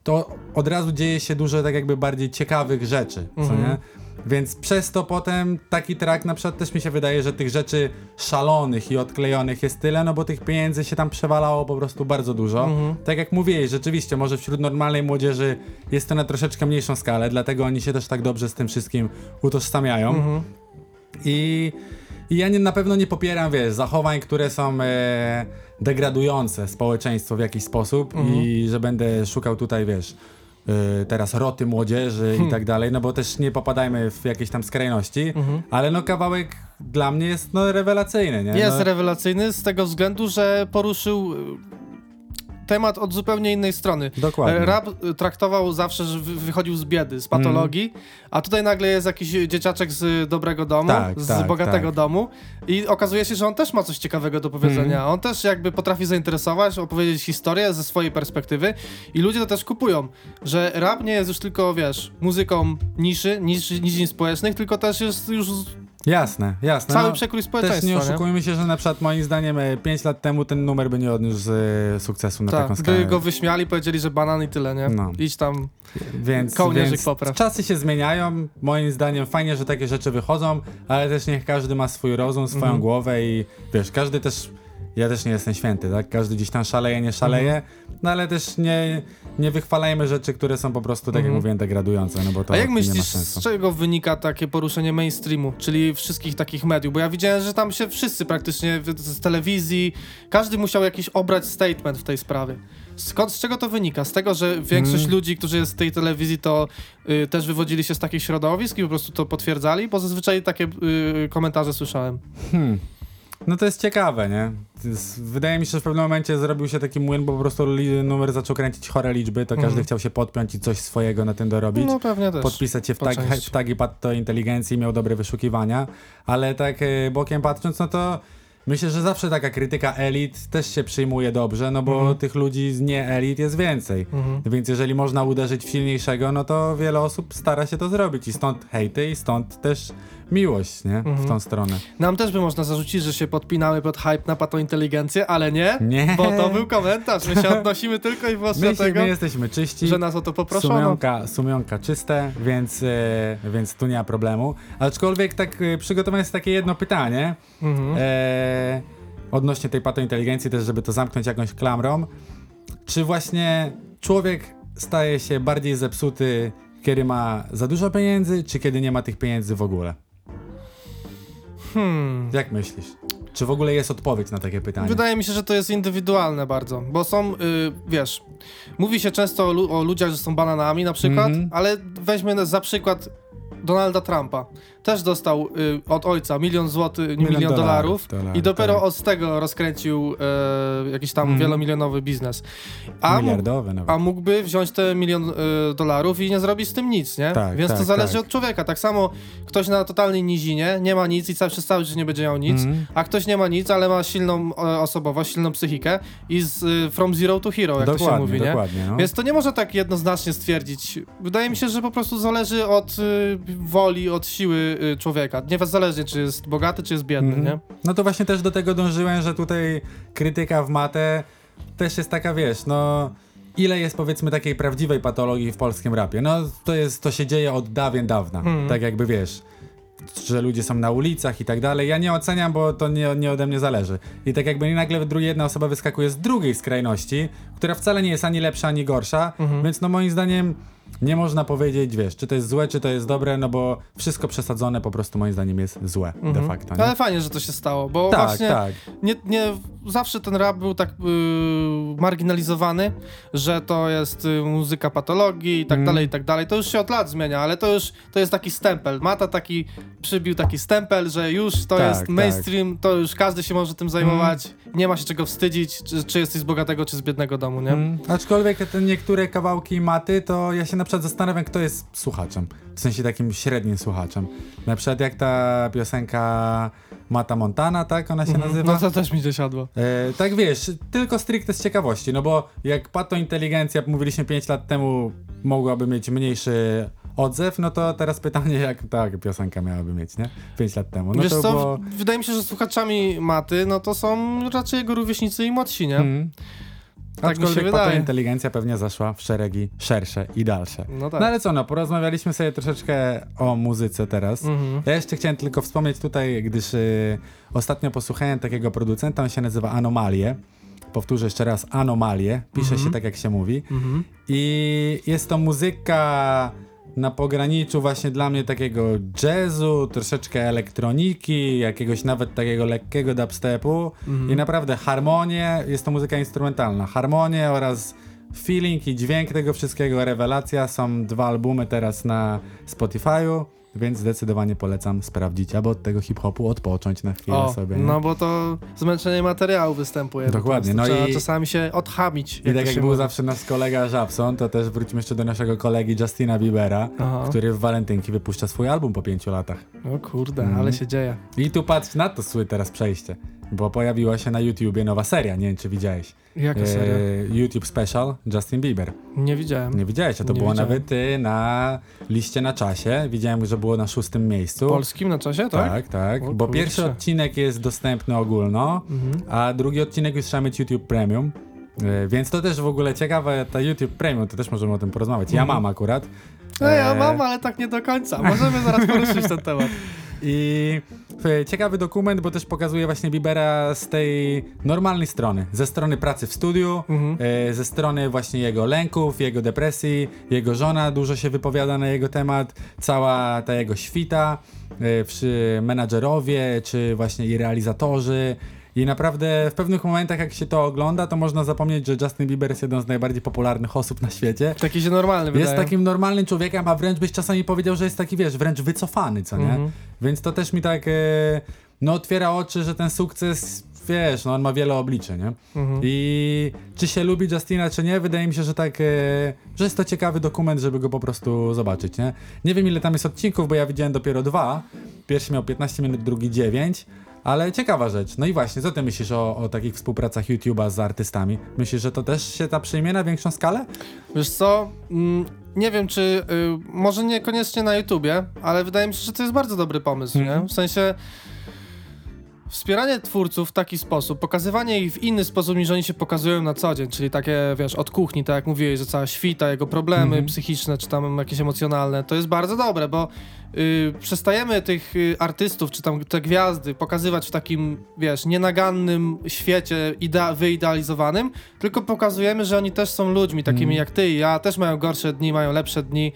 [0.03, 3.61] to od razu dzieje się dużo tak jakby bardziej ciekawych rzeczy, co Mhm.
[3.61, 3.77] nie?
[4.25, 7.89] Więc przez to potem taki track na przykład też mi się wydaje, że tych rzeczy
[8.17, 12.33] szalonych i odklejonych jest tyle, no bo tych pieniędzy się tam przewalało po prostu bardzo
[12.33, 12.69] dużo.
[13.05, 15.57] Tak jak mówiłeś, rzeczywiście, może wśród normalnej młodzieży
[15.91, 19.09] jest to na troszeczkę mniejszą skalę, dlatego oni się też tak dobrze z tym wszystkim
[19.41, 20.13] utożsamiają.
[21.25, 21.71] I,
[22.29, 25.45] I ja nie, na pewno nie popieram, wiesz, zachowań, które są e,
[25.81, 30.15] degradujące społeczeństwo w jakiś sposób i że będę szukał tutaj, wiesz,
[31.07, 35.33] teraz roty młodzieży i tak dalej, no bo też nie popadajmy w jakieś tam skrajności,
[35.71, 38.51] ale no kawałek dla mnie jest no rewelacyjny, nie?
[38.51, 41.37] Jest no, rewelacyjny z tego względu, że poruszył y,
[42.71, 44.11] temat od zupełnie innej strony.
[44.17, 44.59] Dokładnie.
[44.59, 47.93] E, Rap y, traktował zawsze, że wy- wychodził z biedy, z patologii,
[48.31, 51.95] a tutaj nagle jest jakiś dzieciaczek z dobrego domu, Tak, z tak, bogatego tak.
[51.95, 52.27] domu
[52.67, 54.83] i okazuje się, że on też ma coś ciekawego do powiedzenia.
[54.97, 55.09] Mhm.
[55.09, 58.73] On też jakby potrafi zainteresować, opowiedzieć historię ze swojej perspektywy
[59.13, 60.07] i ludzie to też kupują,
[60.41, 65.29] że rap nie jest już tylko, wiesz, muzyką niszy, niszy niszin społecznych, tylko też jest
[65.29, 65.47] już
[66.05, 66.93] Jasne, jasne.
[66.93, 67.87] cały no, przekrój Też społeczeństwa.
[67.87, 67.99] nie nie?
[68.01, 71.51] oszukujmy się, że na przykład moim zdaniem 5 lat temu ten numer by nie odniósł
[71.95, 72.97] e, sukcesu na taką Tak, skalę.
[72.97, 74.89] by go wyśmiali, powiedzieli, że banan i tyle, nie?
[74.89, 75.11] No.
[75.19, 75.67] Idź tam.
[76.13, 77.35] Więc, Kołnierzyk więc popraw.
[77.35, 78.47] czasy się zmieniają.
[78.61, 82.63] Moim zdaniem fajnie, że takie rzeczy wychodzą, ale też niech każdy ma swój rozum, swoją
[82.63, 82.81] Mhm.
[82.81, 84.49] głowę i wiesz, każdy też.
[84.95, 86.09] Ja też nie jestem święty, tak?
[86.09, 87.73] Każdy gdzieś tam szaleje, nie szaleje, Mhm.
[88.03, 89.01] no ale też nie,
[89.41, 91.35] nie wychwalajmy rzeczy, które są po prostu, tak jak Mhm.
[91.35, 95.93] mówiłem, degradujące, no bo to A jak myślisz, z czego wynika takie poruszenie mainstreamu, czyli
[95.95, 96.93] wszystkich takich mediów?
[96.93, 99.93] Bo ja widziałem, że tam się wszyscy praktycznie z telewizji,
[100.29, 102.55] każdy musiał jakiś obrać statement w tej sprawie.
[102.95, 104.05] Skąd, z czego to wynika?
[104.05, 105.15] Z tego, że większość Mm.
[105.15, 106.67] ludzi, którzy jest z tej telewizji, to
[107.09, 109.87] y, też wywodzili się z takich środowisk i po prostu to potwierdzali?
[109.87, 110.67] Bo zazwyczaj takie
[111.23, 112.19] y, komentarze słyszałem.
[112.51, 112.79] Hmm.
[113.47, 114.51] No to jest ciekawe, nie?
[114.81, 117.39] To jest, wydaje mi się, że w pewnym momencie zrobił się taki młyn, bo po
[117.39, 117.65] prostu
[118.03, 119.85] numer zaczął kręcić chore liczby, to każdy Mhm.
[119.85, 121.85] chciał się podpiąć i coś swojego na tym dorobić.
[121.87, 122.41] No pewnie też.
[122.43, 125.87] podpisać się w, tag, w tagi Patto Inteligencji, miał dobre wyszukiwania,
[126.25, 128.19] ale tak e, bokiem patrząc, no to
[128.67, 132.17] myślę, że zawsze taka krytyka elit też się przyjmuje dobrze, no bo Mhm.
[132.17, 134.01] tych ludzi z nie elit jest więcej.
[134.13, 134.41] Mhm.
[134.45, 138.33] Więc jeżeli można uderzyć w silniejszego, no to wiele osób stara się to zrobić i
[138.33, 139.91] stąd hejty i stąd też
[140.31, 141.01] miłość, nie?
[141.03, 141.27] W Mhm.
[141.27, 141.79] tą stronę.
[141.99, 146.13] Nam też by można zarzucić, że się podpinamy pod hype na patointeligencję, ale nie, Nie.
[146.17, 147.27] bo to był komentarz.
[147.27, 149.87] My się odnosimy tylko i wyłącznie do tego, my jesteśmy czyści.
[149.87, 150.73] że nas o to poproszono.
[150.75, 154.55] Sumionka, sumionka czyste, więc, e, więc tu nie ma problemu.
[154.79, 157.95] Aczkolwiek tak e, przygotowane jest takie jedno pytanie Mhm.
[157.99, 158.81] e,
[159.31, 162.05] odnośnie tej patointeligencji też, żeby to zamknąć jakąś klamrą.
[162.85, 164.43] Czy właśnie człowiek
[164.75, 166.51] staje się bardziej zepsuty,
[166.83, 169.93] kiedy ma za dużo pieniędzy, czy kiedy nie ma tych pieniędzy w ogóle?
[171.73, 172.29] Hmm.
[172.33, 172.85] Jak myślisz?
[173.33, 174.87] Czy w ogóle jest odpowiedź na takie pytanie?
[174.89, 177.37] Wydaje mi się, że to jest indywidualne bardzo, bo są, y,
[177.87, 178.23] wiesz,
[178.77, 181.49] mówi się często o, lu- o ludziach, że są bananami na przykład, Mhm.
[181.53, 183.09] ale weźmy za przykład
[183.63, 184.45] Donalda Trumpa.
[184.83, 188.83] Też dostał y, od ojca milion złotych, milion, Milion dolarów, dolarów, i dopiero tak.
[188.83, 190.15] od tego rozkręcił
[190.85, 191.39] e, jakiś tam Mhm.
[191.39, 192.43] wielomilionowy biznes.
[193.01, 193.89] A, mógł, Miliardowe nawet.
[193.89, 195.33] a mógłby wziąć te milion y,
[195.75, 197.31] dolarów i nie zrobić z tym nic, nie?
[197.31, 198.21] Tak, Więc to tak, zależy tak.
[198.21, 198.63] od człowieka.
[198.63, 199.09] Tak samo
[199.45, 202.37] ktoś na totalnej nizinie nie ma nic i cały, przez cały życie nie będzie miał
[202.37, 202.85] nic, Mhm.
[202.95, 206.91] a ktoś nie ma nic, ale ma silną e, osobowość, silną psychikę i z y,
[206.91, 208.47] from zero to hero, jak dokładnie, to się mówi, nie?
[208.47, 208.85] dokładnie.
[208.89, 208.97] No.
[208.97, 210.99] Więc to nie można tak jednoznacznie stwierdzić.
[211.21, 215.41] Wydaje mi się, że po prostu zależy od y, woli, od siły y, człowieka.
[215.51, 217.45] Nie zależnie, czy jest bogaty, czy jest biedny, Mhm.
[217.45, 217.59] nie?
[217.83, 219.81] No to właśnie też do tego dążyłem, że tutaj
[220.13, 221.23] krytyka w matę
[221.77, 223.11] też jest taka, wiesz, no
[223.57, 226.21] ile jest powiedzmy takiej prawdziwej patologii w polskim rapie?
[226.21, 226.35] No
[226.65, 228.69] to jest, to się dzieje od dawien dawna, Mhm.
[228.69, 229.41] tak jakby wiesz,
[230.27, 231.87] że ludzie są na ulicach i tak dalej.
[231.87, 233.99] Ja nie oceniam, bo to nie, nie ode mnie zależy.
[234.25, 238.39] I tak jakby nagle jedna osoba wyskakuje z drugiej skrajności, która wcale nie jest ani
[238.39, 239.63] lepsza, ani gorsza, Mhm.
[239.63, 240.55] więc no moim zdaniem
[241.01, 244.27] nie można powiedzieć, wiesz, czy to jest złe, czy to jest dobre, no bo wszystko
[244.27, 246.47] przesadzone po prostu moim zdaniem jest złe de Mhm.
[246.47, 246.75] facto.
[246.75, 246.83] Nie?
[246.83, 248.73] Ale fajnie, że to się stało, bo Tak, właśnie tak.
[249.03, 249.53] nie, nie,
[249.87, 252.91] zawsze ten rap był tak y, marginalizowany,
[253.33, 255.85] że to jest y, muzyka patologii i tak Mm.
[255.85, 256.47] dalej, i tak dalej.
[256.47, 258.99] To już się od lat zmienia, ale to już to jest taki stempel.
[259.01, 259.65] Mata taki,
[260.01, 262.09] przybił taki stempel, że już to Tak, jest tak.
[262.09, 266.19] mainstream, to już każdy się może tym zajmować, nie ma się czego wstydzić, czy, czy
[266.19, 267.71] jesteś z bogatego, czy z biednego domu, nie?
[267.71, 267.99] Mm.
[268.07, 272.47] Aczkolwiek te niektóre kawałki maty, to ja się na przykład zastanawiam, kto jest słuchaczem.
[272.75, 274.27] W sensie takim średnim słuchaczem.
[274.67, 276.71] Na przykład jak ta piosenka
[277.09, 278.49] Mata Montana, tak ona się Mhm.
[278.51, 278.73] nazywa?
[278.73, 279.67] No to też mi siadło.
[279.75, 284.67] E, tak wiesz, tylko stricte z ciekawości, no bo jak Pato Inteligencja, mówiliśmy 5 lat
[284.67, 285.11] temu,
[285.43, 290.29] mogłaby mieć mniejszy odzew, no to teraz pytanie, jak ta piosenka miałaby mieć, nie?
[290.57, 291.13] 5 lat temu.
[291.13, 291.77] No Wiesz to co, było...
[291.97, 295.97] wydaje mi się, że słuchaczami Maty, no to są raczej jego rówieśnicy i młodsi, nie?
[295.97, 296.31] Mm.
[297.21, 297.71] Tak mi się wydaje.
[297.71, 300.85] patointeligencja pewnie zaszła w szeregi szersze i dalsze.
[300.89, 301.21] No tak.
[301.21, 304.45] No ale co, no, porozmawialiśmy sobie troszeczkę o muzyce teraz.
[304.45, 304.81] Mhm.
[304.85, 307.17] Ja jeszcze chciałem tylko wspomnieć tutaj, gdyż y,
[307.53, 310.35] ostatnio posłuchałem takiego producenta, on się nazywa Anomalie.
[310.93, 312.41] Powtórzę jeszcze raz, Anomalie.
[312.53, 313.63] Pisze się tak, jak się mówi.
[313.71, 314.03] Mhm.
[314.27, 316.51] I jest to muzyka
[316.95, 318.83] na pograniczu właśnie dla mnie takiego
[319.23, 323.91] jazzu, troszeczkę elektroniki, jakiegoś nawet takiego lekkiego dubstepu
[324.29, 327.95] i naprawdę harmonie, jest to muzyka instrumentalna, harmonie oraz
[328.43, 335.03] feeling i dźwięk tego wszystkiego, rewelacja, są dwa albumy teraz na Spotify'u, więc zdecydowanie polecam
[335.03, 337.75] sprawdzić, albo od tego hip-hopu odpocząć na chwilę O, sobie.
[337.75, 337.83] nie?
[337.83, 340.29] no bo to zmęczenie materiału występuje.
[340.29, 342.39] Dokładnie, no Trzeba i- czasami się odchamić.
[342.39, 342.97] I tak jak był mówi.
[342.97, 347.25] zawsze nasz kolega Żabson, to też wróćmy jeszcze do naszego kolegi Justina Biebera, Aha.
[347.29, 349.57] który w walentynki wypuszcza swój album po pięciu latach.
[349.95, 350.59] O kurde, Mhm.
[350.61, 351.15] ale się dzieje.
[351.37, 353.15] I tu patrz na to sły teraz przejście,
[353.51, 356.15] bo pojawiła się na YouTubie nowa seria, nie wiem czy widziałeś.
[356.35, 356.93] Jaka seria?
[356.95, 356.99] E,
[357.37, 358.91] YouTube Special Justin Bieber.
[359.17, 359.73] Nie widziałem.
[359.73, 360.69] Nie widziałeś, a to Nie było widziałem.
[360.69, 363.07] nawet y, na liście na czasie.
[363.09, 364.67] Widziałem, że było na szóstym miejscu.
[364.69, 365.71] Polskim na czasie, tak?
[365.71, 366.59] Tak, tak, O bo kurczę.
[366.59, 369.23] pierwszy odcinek jest dostępny ogólno, Mhm.
[369.29, 371.31] a drugi odcinek już trzeba mieć YouTube Premium.
[371.83, 374.91] E, Więc to też w ogóle ciekawe, ta YouTube Premium, to też możemy o tym
[374.91, 375.31] porozmawiać.
[375.31, 375.57] Ja Mhm.
[375.63, 376.07] mam akurat.
[376.61, 378.21] No ja E, mam, ale tak nie do końca.
[378.23, 379.67] Możemy zaraz poruszyć ten temat.
[380.21, 380.81] I
[381.47, 385.45] ciekawy dokument, bo też pokazuje właśnie Biebera z tej normalnej strony.
[385.53, 387.17] Ze strony pracy w studiu, Mhm.
[387.49, 390.07] e, ze strony właśnie jego lęków, jego depresji.
[390.29, 392.53] Jego żona dużo się wypowiada na jego temat.
[392.81, 394.37] Cała ta jego świta,
[394.81, 398.35] e, przy menadżerowie, czy właśnie i realizatorzy.
[398.75, 402.49] I naprawdę w pewnych momentach, jak się to ogląda, to można zapomnieć, że Justin Bieber
[402.49, 404.55] jest jedną z najbardziej popularnych osób na świecie.
[404.59, 405.39] Taki się normalny.
[405.39, 409.23] Jest takim normalnym człowiekiem, a wręcz byś czasami powiedział, że jest taki, wiesz, wręcz wycofany,
[409.23, 409.43] co nie?
[409.43, 409.71] Mhm.
[410.01, 410.91] Więc to też mi tak, e,
[411.81, 415.31] no otwiera oczy, że ten sukces, wiesz, no on ma wiele obliczy, nie?
[415.55, 415.81] Mhm.
[415.83, 418.83] I czy się lubi Justina, czy nie, wydaje mi się, że tak, e,
[419.55, 422.13] że jest to ciekawy dokument, żeby go po prostu zobaczyć, nie?
[422.45, 424.61] Nie wiem ile tam jest odcinków, bo ja widziałem dopiero dwa.
[425.07, 426.85] Pierwszy miał 15 minut, drugi 9.
[427.23, 428.17] Ale ciekawa rzecz.
[428.17, 431.37] No i właśnie, co ty myślisz o, o takich współpracach YouTube'a z artystami?
[431.57, 433.65] Myślisz, że to też się ta przyjmie na większą skalę?
[434.15, 436.23] Wiesz co, mm, nie wiem czy, y,
[436.73, 440.41] może niekoniecznie na YouTubie, ale wydaje mi się, że to jest bardzo dobry pomysł, nie?
[440.49, 440.93] W sensie
[442.51, 446.53] wspieranie twórców w taki sposób, pokazywanie ich w inny sposób niż oni się pokazują na
[446.53, 450.03] co dzień, czyli takie, wiesz, od kuchni, tak jak mówiłeś, że cała świta, jego problemy
[450.03, 450.25] Mhm.
[450.25, 453.07] psychiczne, czy tam jakieś emocjonalne, to jest bardzo dobre, bo
[453.57, 459.95] y, przestajemy tych y, artystów, czy tam te gwiazdy pokazywać w takim, wiesz, nienagannym świecie
[460.01, 463.77] idea- wyidealizowanym, tylko pokazujemy, że oni też są ludźmi, takimi Mhm.
[463.79, 466.11] jak ty i ja, też mają gorsze dni, mają lepsze dni,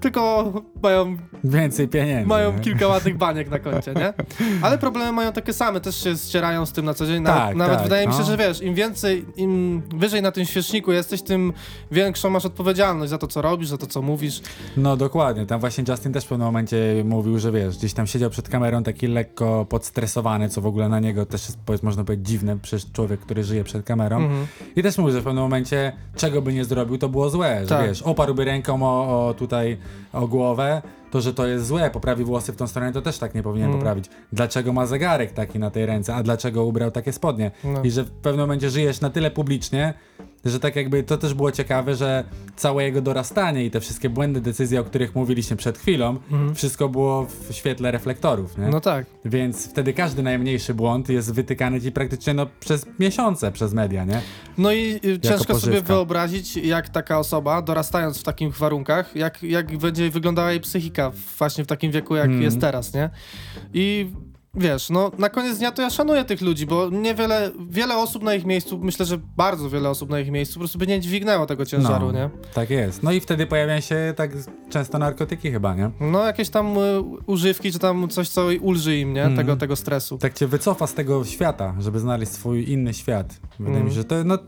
[0.00, 2.26] tylko mają Więcej pieniędzy.
[2.28, 2.60] mają nie?
[2.60, 4.12] kilka ładnych baniek na koncie, nie?
[4.62, 7.22] Ale problemy mają takie same, też się ścierają z tym na co dzień.
[7.22, 8.24] Nawet, Tak, nawet tak, wydaje mi się, no.
[8.24, 11.52] że wiesz, im więcej, im wyżej na tym świeczniku jesteś, tym
[11.92, 14.40] większą masz odpowiedzialność za to, co robisz, za to, co mówisz.
[14.76, 18.30] No dokładnie, tam właśnie Justin też w pewnym momencie mówił, że wiesz, gdzieś tam siedział
[18.30, 22.58] przed kamerą taki lekko podstresowany, co w ogóle na niego też jest, można powiedzieć, dziwne,
[22.62, 24.16] przecież człowiek, który żyje przed kamerą.
[24.16, 24.46] Mhm.
[24.76, 27.68] I też mówił, że w pewnym momencie czego by nie zrobił, to było złe, że
[27.68, 27.86] Tak.
[27.88, 29.78] wiesz, oparłby ręką o, o tutaj
[30.12, 33.34] o głowę, to, że to jest złe, poprawi włosy w tą stronę, to też tak
[33.34, 33.78] nie powinien Mm.
[33.78, 34.04] poprawić.
[34.32, 37.50] Dlaczego ma zegarek taki na tej ręce, a dlaczego ubrał takie spodnie?
[37.64, 37.82] No.
[37.82, 39.94] I że w pewnym momencie żyjesz na tyle publicznie,
[40.44, 42.24] że tak jakby to też było ciekawe, że
[42.56, 46.54] całe jego dorastanie i te wszystkie błędne decyzje, o których mówiliśmy przed chwilą, Mhm.
[46.54, 48.68] wszystko było w świetle reflektorów, nie?
[48.68, 49.06] No tak.
[49.24, 54.20] Więc wtedy każdy najmniejszy błąd jest wytykany ci praktycznie no, przez miesiące przez media, nie?
[54.58, 55.94] No i y, ciężko sobie pożywka.
[55.94, 61.64] wyobrazić, jak taka osoba, dorastając w takich warunkach, jak, jak będzie wyglądała jej psychika właśnie
[61.64, 62.42] w takim wieku, jak Mhm.
[62.42, 63.10] jest teraz, nie?
[63.74, 64.10] I
[64.54, 68.34] wiesz, no na koniec dnia to ja szanuję tych ludzi, bo niewiele, wiele osób na
[68.34, 71.46] ich miejscu, myślę, że bardzo wiele osób na ich miejscu po prostu by nie dźwignęło
[71.46, 72.30] tego ciężaru, no, nie?
[72.54, 73.02] Tak jest.
[73.02, 74.30] No i wtedy pojawiają się tak
[74.70, 75.90] często narkotyki chyba, nie?
[76.00, 79.20] No jakieś tam y, używki, czy tam coś, co ulży im, nie?
[79.22, 79.36] Mhm.
[79.36, 80.18] Tego, tego stresu.
[80.18, 83.40] Tak cię wycofa z tego świata, żeby znaleźć swój inny świat.
[83.58, 83.84] Wydaje Mm.
[83.84, 84.38] mi się, że to no,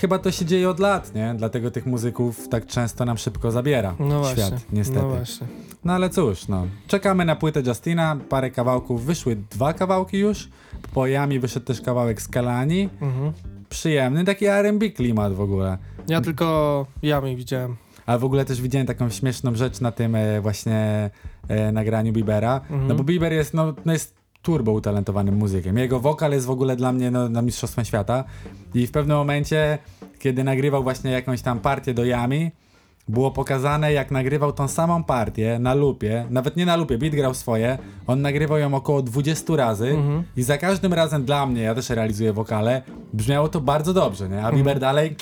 [0.00, 1.34] chyba to się dzieje od lat, nie?
[1.36, 4.46] Dlatego tych muzyków tak często nam szybko zabiera No właśnie.
[4.46, 5.02] świat, niestety.
[5.02, 5.46] No właśnie.
[5.84, 6.66] No ale cóż, no.
[6.86, 9.04] Czekamy na płytę Justina, parę kawałków.
[9.04, 10.48] Wyszły dwa kawałki już.
[10.94, 12.88] Po Jami wyszedł też kawałek z Kalani.
[13.00, 13.32] Mhm.
[13.68, 15.78] Przyjemny, taki R&B klimat w ogóle.
[16.08, 17.76] Ja tylko jamy widziałem.
[18.06, 21.10] Ale w ogóle też widziałem taką śmieszną rzecz na tym e, właśnie
[21.48, 22.56] e, nagraniu Biebera.
[22.56, 22.86] Mhm.
[22.88, 25.78] No bo Bieber jest, no, no jest turbo utalentowanym muzykiem.
[25.78, 28.24] Jego wokal jest w ogóle dla mnie no, na mistrzostwem świata.
[28.74, 29.78] I w pewnym momencie,
[30.18, 32.50] kiedy nagrywał właśnie jakąś tam partię do Yami,
[33.08, 37.34] było pokazane, jak nagrywał tą samą partię na lupie, nawet nie na lupie, beat grał
[37.34, 40.22] swoje, on nagrywał ją około 20 razy Mhm.
[40.36, 44.42] i za każdym razem dla mnie, ja też realizuję wokale, brzmiało to bardzo dobrze, nie?
[44.44, 45.16] A Bieber dalej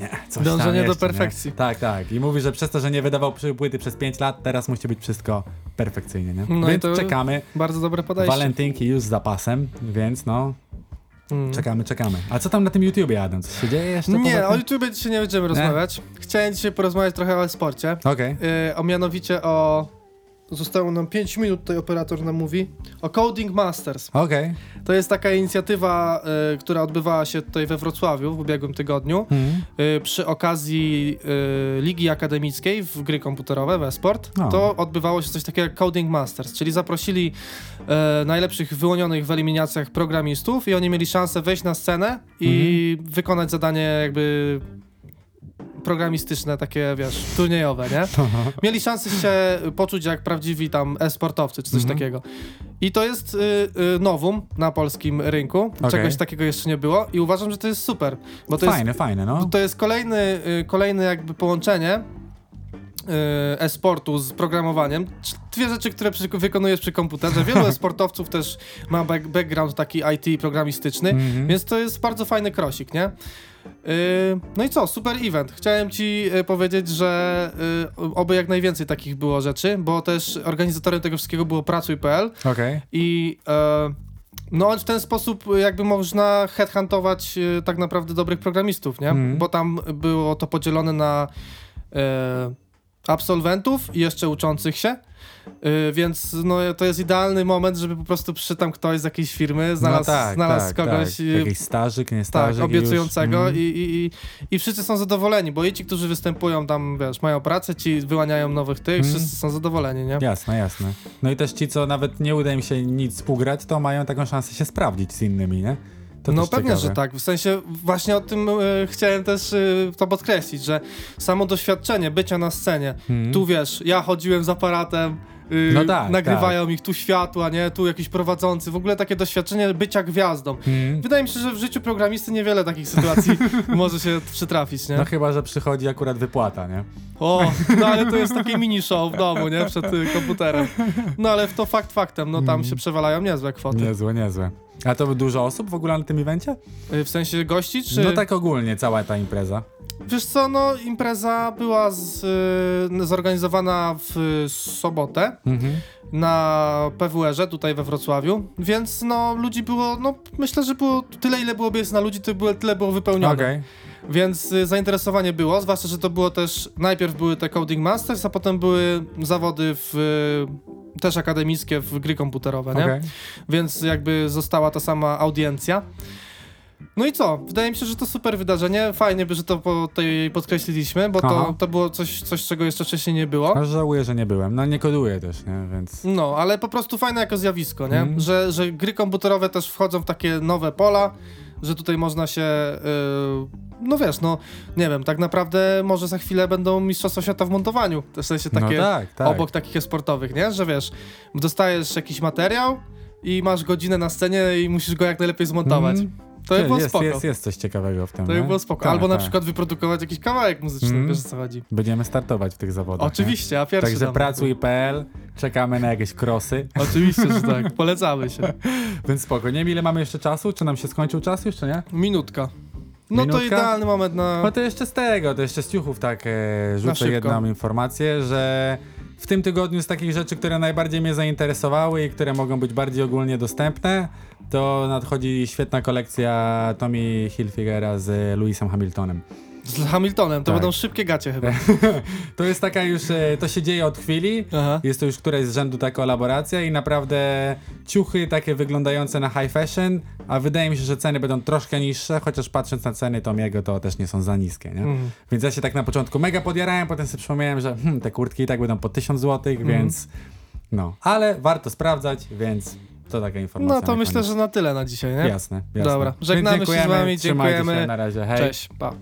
[0.00, 1.50] Nie, coś Dążenie tam do jeszcze, perfekcji.
[1.50, 1.56] Nie?
[1.56, 2.12] Tak, tak.
[2.12, 5.00] I mówi, że przez to, że nie wydawał płyty przez 5 lat, teraz musi być
[5.00, 5.44] wszystko
[5.76, 6.46] perfekcyjnie, nie?
[6.48, 7.42] No więc czekamy.
[7.56, 8.32] Bardzo dobre podejście.
[8.32, 10.54] Walentynki już z zapasem, więc no,
[11.30, 11.52] Mm.
[11.52, 12.18] czekamy, czekamy.
[12.30, 13.42] A co tam na tym YouTubie, Adam?
[13.42, 14.12] Co się dzieje jeszcze?
[14.12, 16.02] Nie, o YouTube dzisiaj nie będziemy rozmawiać.
[16.20, 17.96] Chciałem dzisiaj porozmawiać trochę o sporcie.
[18.04, 18.36] Okej.
[18.68, 19.86] Yy, o mianowicie o...
[20.52, 22.70] Zostało nam 5 minut, tutaj operator nam mówi.
[23.02, 24.10] O Coding Masters.
[24.12, 24.54] Okej.
[24.84, 26.22] To jest taka inicjatywa,
[26.54, 29.26] y, która odbywała się tutaj we Wrocławiu w ubiegłym tygodniu.
[29.30, 29.62] Mhm.
[29.80, 31.18] y, przy okazji
[31.78, 34.48] y, Ligi Akademickiej w gry komputerowe, w e-sport, O.
[34.48, 37.32] to odbywało się coś takiego jak Coding Masters, czyli zaprosili
[38.26, 43.80] najlepszych wyłonionych w eliminacjach programistów i oni mieli szansę wejść na scenę i wykonać zadanie
[43.80, 44.60] jakby
[45.84, 48.02] programistyczne, takie wiesz, turniejowe, nie?
[48.62, 49.32] Mieli szansę się
[49.76, 51.98] poczuć jak prawdziwi tam e-sportowcy czy coś Mhm.
[51.98, 52.22] takiego.
[52.80, 55.60] I to jest y, y, nowum na polskim rynku.
[55.78, 55.90] Okej.
[55.90, 58.16] Czegoś takiego jeszcze nie było i uważam, że to jest super,
[58.48, 59.44] bo to jest Fajne, fajne, no.
[59.46, 62.00] to jest kolejny, y, kolejne jakby połączenie y,
[63.60, 65.06] e-sportu z programowaniem.
[65.52, 67.44] Dwie rzeczy, które przy, wykonujesz przy komputerze.
[67.54, 68.58] Wielu e-sportowców też
[68.90, 71.46] ma back, background taki IT programistyczny, Mhm.
[71.46, 73.10] więc to jest bardzo fajny krosik, nie?
[73.66, 75.52] Y, No i co, super event.
[75.52, 77.50] Chciałem ci y, powiedzieć, że
[77.98, 82.80] y, oby jak najwięcej takich było rzeczy, bo też organizatorem tego wszystkiego było Pracuj.pl Okej.
[82.92, 83.94] i e,
[84.52, 89.10] no w ten sposób jakby można headhuntować e, tak naprawdę dobrych programistów, nie?
[89.10, 89.38] Mhm.
[89.38, 91.28] Bo tam było to podzielone na
[91.92, 92.54] e,
[93.06, 94.96] absolwentów i jeszcze uczących się.
[95.62, 99.34] E, więc no, to jest idealny moment, żeby po prostu przyszedł tam ktoś z jakiejś
[99.34, 101.26] firmy, znalazł, no tak, znalazł tak, kogoś Tak.
[101.26, 102.56] Jakiś stażyk, nie tak, stażyk.
[102.56, 103.56] i już- obiecującego Mhm.
[103.56, 104.10] i, i, i,
[104.50, 108.48] i wszyscy są zadowoleni, bo i ci, którzy występują tam, wiesz, mają pracę, ci wyłaniają
[108.48, 109.14] nowych tych, Mhm.
[109.14, 110.18] wszyscy są zadowoleni, nie?
[110.20, 110.92] Jasne, jasne.
[111.22, 114.26] No i też ci, co nawet nie uda im się nic współgrać, to mają taką
[114.26, 115.76] szansę się sprawdzić z innymi, nie?
[116.22, 116.88] To no pewnie, ciekawe.
[116.88, 117.14] że tak.
[117.14, 118.52] W sensie właśnie o tym e,
[118.86, 119.56] chciałem też e,
[119.96, 120.80] to podkreślić, że
[121.18, 122.94] samo doświadczenie bycia na scenie.
[123.10, 123.32] Mhm.
[123.32, 125.16] Tu wiesz, ja chodziłem z aparatem,
[125.52, 127.70] y, No tak, nagrywają ich tu światła, nie?
[127.70, 128.70] Tu jakiś prowadzący.
[128.70, 130.50] W ogóle takie doświadczenie bycia gwiazdą.
[130.56, 131.02] Mhm.
[131.02, 133.38] Wydaje mi się, że w życiu programisty niewiele takich sytuacji
[133.68, 134.96] może się przytrafić, nie?
[134.96, 136.84] No chyba, że przychodzi akurat wypłata, nie?
[137.20, 139.64] O, no ale to jest takie mini show w domu, nie?
[139.64, 140.66] Przed y, komputerem.
[141.18, 142.64] No ale to fakt faktem, no tam Mhm.
[142.64, 143.76] się przewalają niezłe kwoty.
[143.82, 144.50] Niezłe, niezłe.
[144.84, 146.56] A to dużo osób w ogóle na tym evencie?
[146.92, 148.04] Y, W sensie gości, czy...
[148.04, 149.62] No tak ogólnie, cała ta impreza.
[150.06, 152.24] Wiesz co, no impreza była z,
[153.02, 155.72] y, zorganizowana w sobotę Mhm.
[156.12, 161.54] na PWR-ze tutaj we Wrocławiu, więc no ludzi było, no myślę, że było tyle ile
[161.54, 163.34] było miejsc na ludzi, to było, tyle było wypełnione.
[163.34, 163.62] Okej.
[164.10, 168.30] Więc y, zainteresowanie było, zwłaszcza, że to było też, najpierw były te Coding Masters, a
[168.30, 169.94] potem były zawody w,
[170.96, 172.84] y, też akademickie w gry komputerowe, nie?
[172.84, 173.00] okej.
[173.48, 175.82] Więc jakby została ta sama audiencja.
[176.96, 177.38] No i co?
[177.38, 178.92] Wydaje mi się, że to super wydarzenie.
[178.92, 181.44] Fajnie, by, że to po tej podkreśliliśmy, bo Aha.
[181.46, 183.56] to, to było coś, coś, czego jeszcze wcześniej nie było.
[183.56, 184.54] Aż żałuję, że nie byłem.
[184.54, 185.68] No nie koduję też, nie?
[185.72, 186.04] Więc...
[186.04, 188.00] No, ale po prostu fajne jako zjawisko, nie?
[188.00, 188.20] Mhm.
[188.20, 191.14] Że, że gry komputerowe też wchodzą w takie nowe pola,
[191.62, 194.38] że tutaj można się, yy, no wiesz, no
[194.76, 198.76] nie wiem, tak naprawdę może za chwilę będą Mistrzostwa Świata w montowaniu, w sensie takie
[198.76, 199.28] no tak, tak.
[199.28, 200.52] obok takich sportowych, nie?
[200.52, 200.90] Że wiesz,
[201.34, 202.80] dostajesz jakiś materiał
[203.22, 205.98] i masz godzinę na scenie i musisz go jak najlepiej zmontować.
[205.98, 206.31] Mhm.
[206.48, 207.04] To by było jest, spoko.
[207.04, 208.82] jest, jest coś ciekawego w tym, To by było spoko.
[208.84, 209.22] Tak, Albo na tak.
[209.22, 211.08] przykład wyprodukować jakiś kawałek muzyczny, Mhm.
[211.08, 211.62] wiesz o co chodzi.
[211.70, 213.06] Będziemy startować w tych zawodach.
[213.08, 215.04] Oczywiście, a pierwszy Także tam- pracuj.pl,
[215.36, 216.68] czekamy na jakieś krosy.
[216.74, 217.72] Oczywiście, że tak.
[217.76, 218.52] Polecamy się.
[219.08, 219.50] Więc spoko.
[219.50, 220.52] Nie wiem, ile mamy jeszcze czasu?
[220.52, 221.82] Czy nam się skończył czas już, czy nie?
[221.92, 222.48] Minutka.
[223.10, 223.46] No to Minutka?
[223.46, 224.42] idealny moment na...
[224.42, 228.78] No to jeszcze z tego, to jeszcze z ciuchów tak e, rzucę jedną informację, że
[229.22, 233.04] w tym tygodniu z takich rzeczy, które najbardziej mnie zainteresowały i które mogą być bardziej
[233.04, 234.08] ogólnie dostępne,
[234.50, 239.20] to nadchodzi świetna kolekcja Tommy Hilfigera z Lewisem Hamiltonem.
[239.64, 240.60] Z Hamiltonem, to Tak.
[240.60, 241.48] będą szybkie gacie chyba.
[242.36, 244.80] To jest taka już, e, to się dzieje od chwili, Aha.
[244.84, 249.50] jest to już któraś z rzędu ta kolaboracja i naprawdę ciuchy takie wyglądające na high
[249.52, 253.62] fashion, a wydaje mi się, że ceny będą troszkę niższe, chociaż patrząc na ceny Tomiego
[253.62, 254.80] to też nie są za niskie, nie?
[254.82, 255.10] Mhm.
[255.32, 258.42] Więc ja się tak na początku mega podjarałem, potem sobie przypomniałem, że hmm, te kurtki
[258.42, 259.68] i tak będą po 1000 zł, Mhm.
[259.78, 260.08] więc
[260.72, 262.76] no, ale warto sprawdzać, więc
[263.10, 263.74] to taka informacja.
[263.80, 264.26] No to myślę, koniec.
[264.26, 265.28] że na tyle na dzisiaj, nie?
[265.28, 265.92] Jasne, jasne.
[265.92, 267.74] Dobra, żegnamy się z wami, trzymajcie dziękujemy.
[267.80, 268.38] Się, na razie, hej.
[268.38, 268.92] Cześć, pa.